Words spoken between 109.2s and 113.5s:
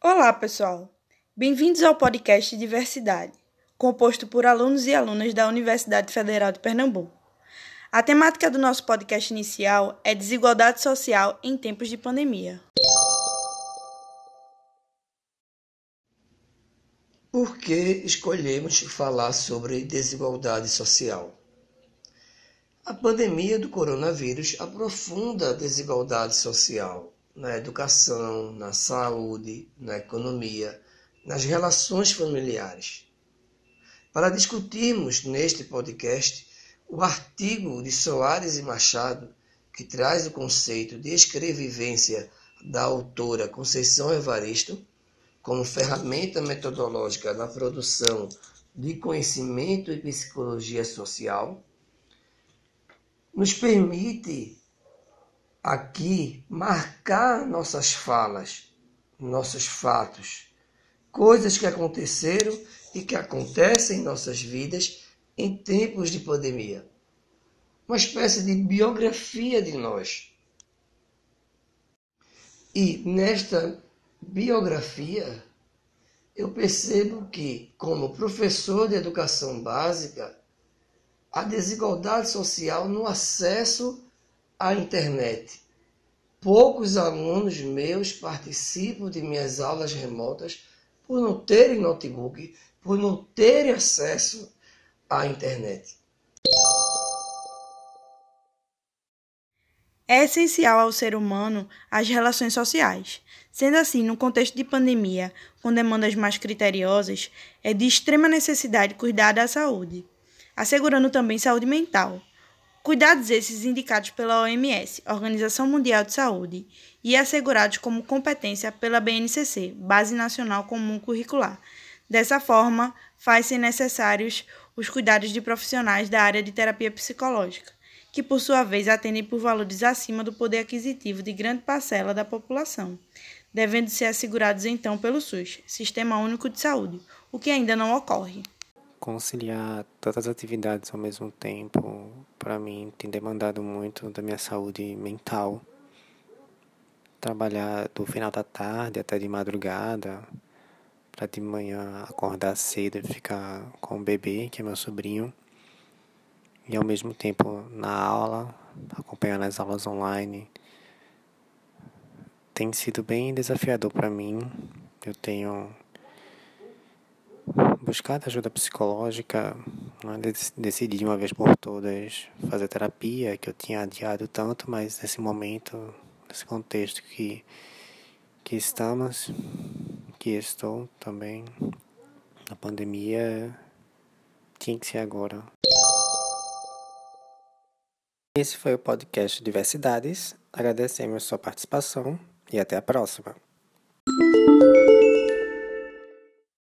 da saúde, assegurando também saúde mental. Cuidados